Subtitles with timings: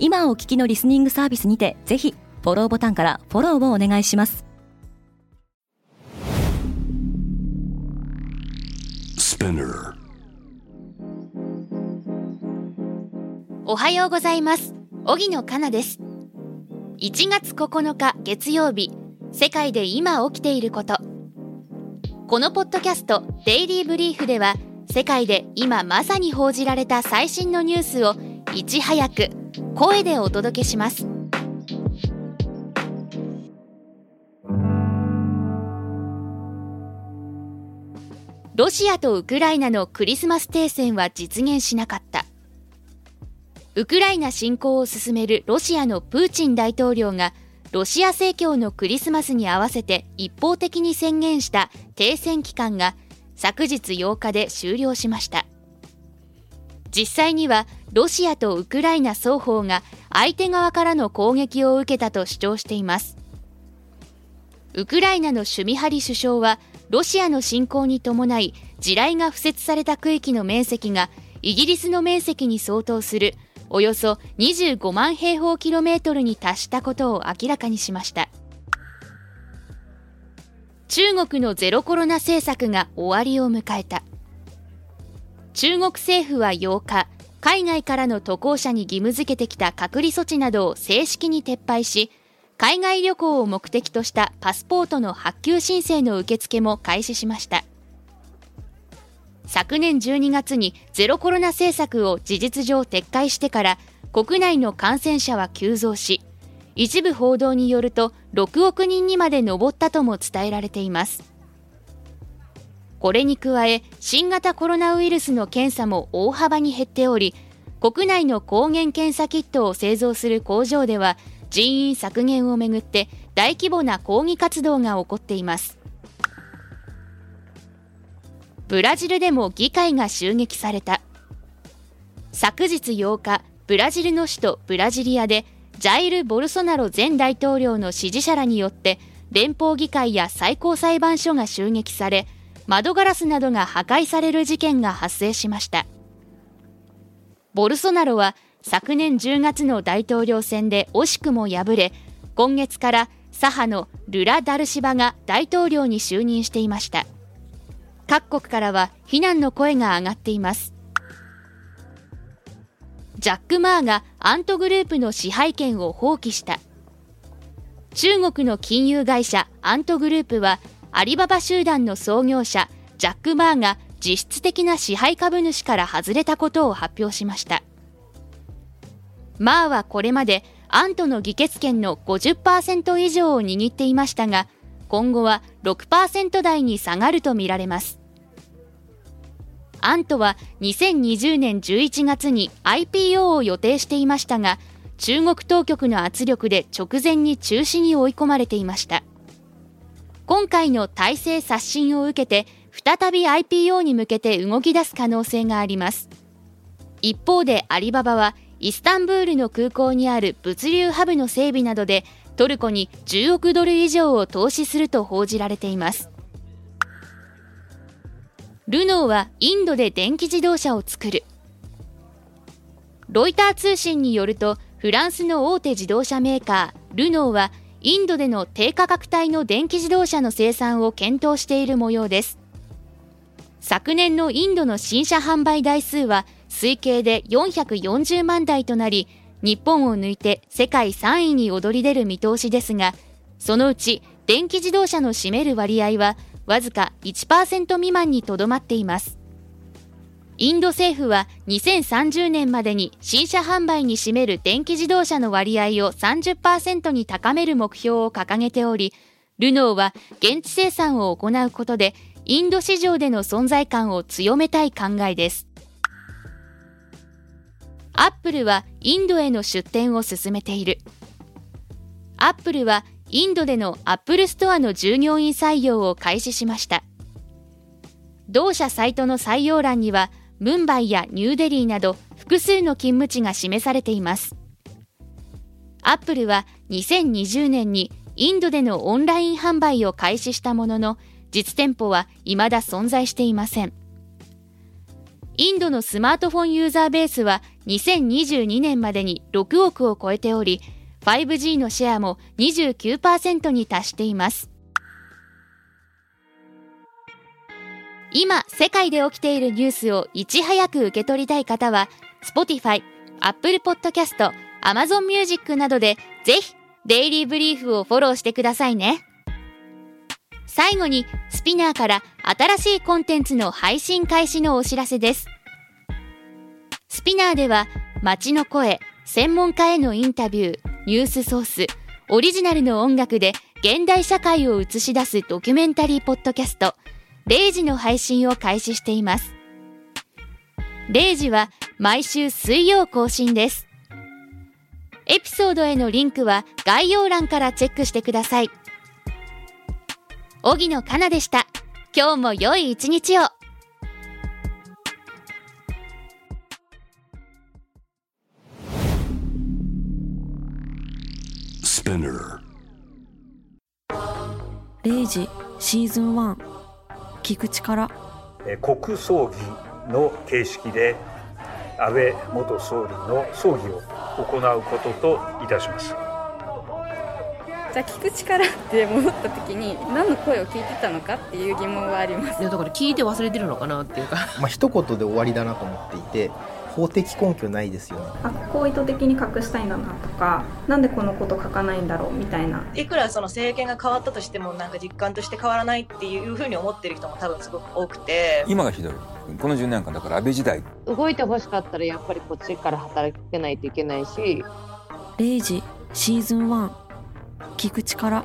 [0.00, 4.44] 今お聞きのリスニングサービスにてぜひフォローボタンからフォローをお願いします。
[13.66, 14.74] おはようございます。
[15.04, 15.98] 荻野かなです。
[17.00, 18.90] 1月9日月曜日
[19.32, 20.98] 世界で今起きていること。
[22.28, 24.54] このポッドキャストデイリーブリーフでは
[24.90, 28.14] 世界で今まさに報じられた最新のニュースを
[28.54, 29.37] いち早く
[29.78, 31.06] 声でお届けします。
[38.56, 42.24] ロシアとウクライナのクリスマス停戦は実現しなかった。
[43.76, 47.32] ウクライナ侵攻を進めるロシアのプーチン大統領が
[47.70, 52.96] ロシア正教のクリスマスに合わせて一方的に宣言した停戦期間が
[53.36, 55.46] 昨日8日で終了しました。
[56.94, 63.16] 実際にはロシアとウクライナ双方が相手側からの攻撃を受けたと主張しています。
[64.74, 66.58] ウクライナのシュミハリ首相は
[66.90, 71.10] ロシアの侵攻に伴い地雷が敷設された区域の面積が
[71.42, 73.34] イギリスの面積に相当する
[73.70, 78.28] およそ25万平方キロメートルに達したことを明らかにしました。
[80.88, 84.02] 中国のゼロコロナ政策が終わりを迎えた。
[85.58, 87.08] 中国政府は8日
[87.40, 92.12] 海外からの渡航者に義務付けてきた隔離措置などを正式に撤廃し
[92.56, 97.64] 海外旅行を目的としたパスポートの発給申請の受付も開始しました。
[99.46, 103.78] 昨年12月にゼロコロナ政策を事実上撤回してから
[104.12, 106.22] 国内の感染者は急増し
[106.76, 111.37] 一部報道によると6億人にまで上ったとも伝えられています。
[113.00, 117.34] これに加え新型コロナウイルスの検査も大幅に減っており
[117.80, 121.16] 国内の抗原検査キットを製造する工場では
[121.50, 125.78] 人員削減をめぐって大規模な抗議活動が起こっています。
[128.66, 131.00] ブラジルでも議会が襲撃された。
[132.32, 135.44] 昨日8日ブラジルの首都ブラジリアで
[135.78, 138.98] ジャイル・ボルソナロ前大統領の支持者らによって
[139.30, 142.26] 連邦議会や最高裁判所が襲撃され
[142.68, 145.86] 窓ガラスなどが破壊される事件が発生しました。
[147.54, 151.92] ボルソナロは昨年10月の大統領選で惜しくも敗れ
[152.34, 157.06] 今月から左派のルラ・ダルシバが大統領に就任していました。
[158.06, 160.74] 各国からは非難の声が上がっています。
[163.18, 166.60] ジャック・マーがアントグループの支配権を放棄した。
[167.94, 170.60] 中国の金融会社アントグループは
[170.98, 177.62] アリババ集団の創業者ジャック・マーが実質的な支配株主から外れたことを発表しました。
[179.38, 184.48] マーはこれまでアントの議決権の50%以上を握っていましたが
[184.88, 188.00] 今後は6%台に下がるとみられます。
[189.80, 194.58] アントは2020年11月に IPO を予定していましたが
[194.96, 199.04] 中国当局の圧力で直前に中止に追い込まれていました。
[200.28, 206.10] 今回の体制刷新を受けて再び IPO に向けて動き出す可能性があります。
[207.00, 212.04] 一方でアリババはイスタンブールの空港にある物流ハブの整備などで
[212.36, 216.10] トルコに10億ドル以上を投資すると報じられています。
[218.68, 221.24] ルノーはインドで電気自動車を作る。
[223.08, 232.38] ロイター通信によるとフランスの大手自動車メーカールノーはインドでの低価格帯の電気自動車の生産を検討している模様です。
[233.60, 239.06] 昨年のインドの新車販売台数は推計で440万台となり
[239.42, 242.94] 日本を抜いて世界3位に躍り出る見通しですが
[243.38, 246.16] そのうち電気自動車の占める割合は
[246.46, 249.17] わずか1%未満にとどまっています。
[250.38, 258.92] インド政府は2030年までに新車販売に占める電気自動車の割合を30%に高める目標を掲げており、
[259.40, 261.92] ルノーは現地生産を行うことで、
[262.24, 265.48] インド市場での存在感を強めたい考えです。
[267.92, 270.78] アップルはインドへの出店を進めている。
[272.16, 276.82] アップルはインドでのアップルストアの従業員採用を開始しました
[278.28, 284.36] 同社サイトの採用欄にはムンバイやニューデリーなど複数の勤務地が示されています。
[285.82, 290.98] アップルは2020年にインドでのオンライン販売を開始したものの
[291.30, 293.72] 実店舗は未だ存在していません。
[295.36, 300.60] インドのスマートフォンユーザーベースは2022年までに6億を超えており
[301.02, 304.50] 5G のシェアも29%に達しています。
[308.10, 311.88] 今世界で起きているニュースをいち早く受け取りたい方は
[312.22, 312.82] Spotify、
[313.20, 314.32] Apple Podcast、
[314.62, 316.54] Amazon Music などでぜひ
[316.86, 319.04] デイリーブリーフをフォローしてくださいね。
[320.46, 325.26] 最後にスピナーから新しいコンテンツの配信開始のお知らせです。
[326.88, 327.66] スピナーでは
[328.02, 331.66] 街の声専門家へのインタビューニュースソース
[332.08, 336.74] オリジナルの音楽で現代社会を映し出すドキュメンタリーポッドキャスト
[337.28, 339.34] 0時の配信を開始しています。
[340.90, 343.66] 0時は毎週水曜更新です。
[345.04, 348.50] エピソードへのリンクは概要欄からチェックしてください。
[350.42, 351.46] 荻野かなでした。
[351.94, 353.22] 今日も良い一日を。
[361.62, 362.40] Spinner.
[364.82, 365.28] 0時
[365.58, 366.67] シーズン1
[367.28, 367.90] 聞く力。
[368.46, 370.96] えー国葬儀の形式で
[371.78, 373.82] 安倍元総理の葬儀を
[374.16, 375.88] 行うことといたします。
[375.88, 382.40] じゃあ聞く力って戻った時に何の声を聞いてたのかっていう疑問はあります。
[382.40, 384.16] いやだから聞いて忘れてるのかなっていうか。
[384.40, 386.30] まあ一言で終わりだなと思っていて
[386.76, 388.06] 法的根拠ないですよね。
[388.22, 392.64] あここを意図的に隠したいんだなとかなんでこのこと書かないんだろうみたいな。
[392.74, 398.44] いくらその政権が変わったとしてもなんか実感として変わらないっていうふうに思ってる人も多分すごく多くて。
[398.48, 398.92] 今がひどい。
[399.38, 404.42] この10年間だから安倍時代動いてほしかったらやっぱりこっちから働けないといけないし。
[405.18, 405.62] 0時
[405.92, 406.70] シーズン1
[407.56, 408.24] 聞く力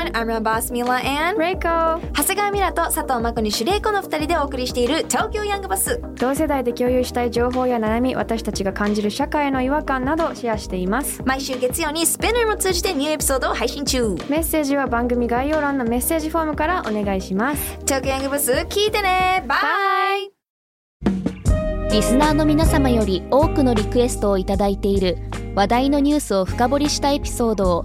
[0.00, 2.00] everyone, I'm your boss Mila and Reiko.
[2.12, 6.00] 長谷川ミラと佐藤真子にシュレイコの2人でお送りしている東京ヤングバス。
[6.16, 11.22] 同世代で共有したい情報や悩み私たちが感じる社会への違和感などシェアしています。
[11.24, 14.14] 毎週月曜にスペナーも通じてニューエピソードを配信中。
[14.28, 17.78] メッセージは番組概要欄のメッセージフォームからお願いします。
[17.86, 19.44] 東京ヤングバス聞いてね。
[19.46, 20.30] バイ
[21.92, 25.18] リスナーの皆様より多くのリクエストをいただいている
[25.56, 27.84] 話題のニュースを深掘りしたエピソードを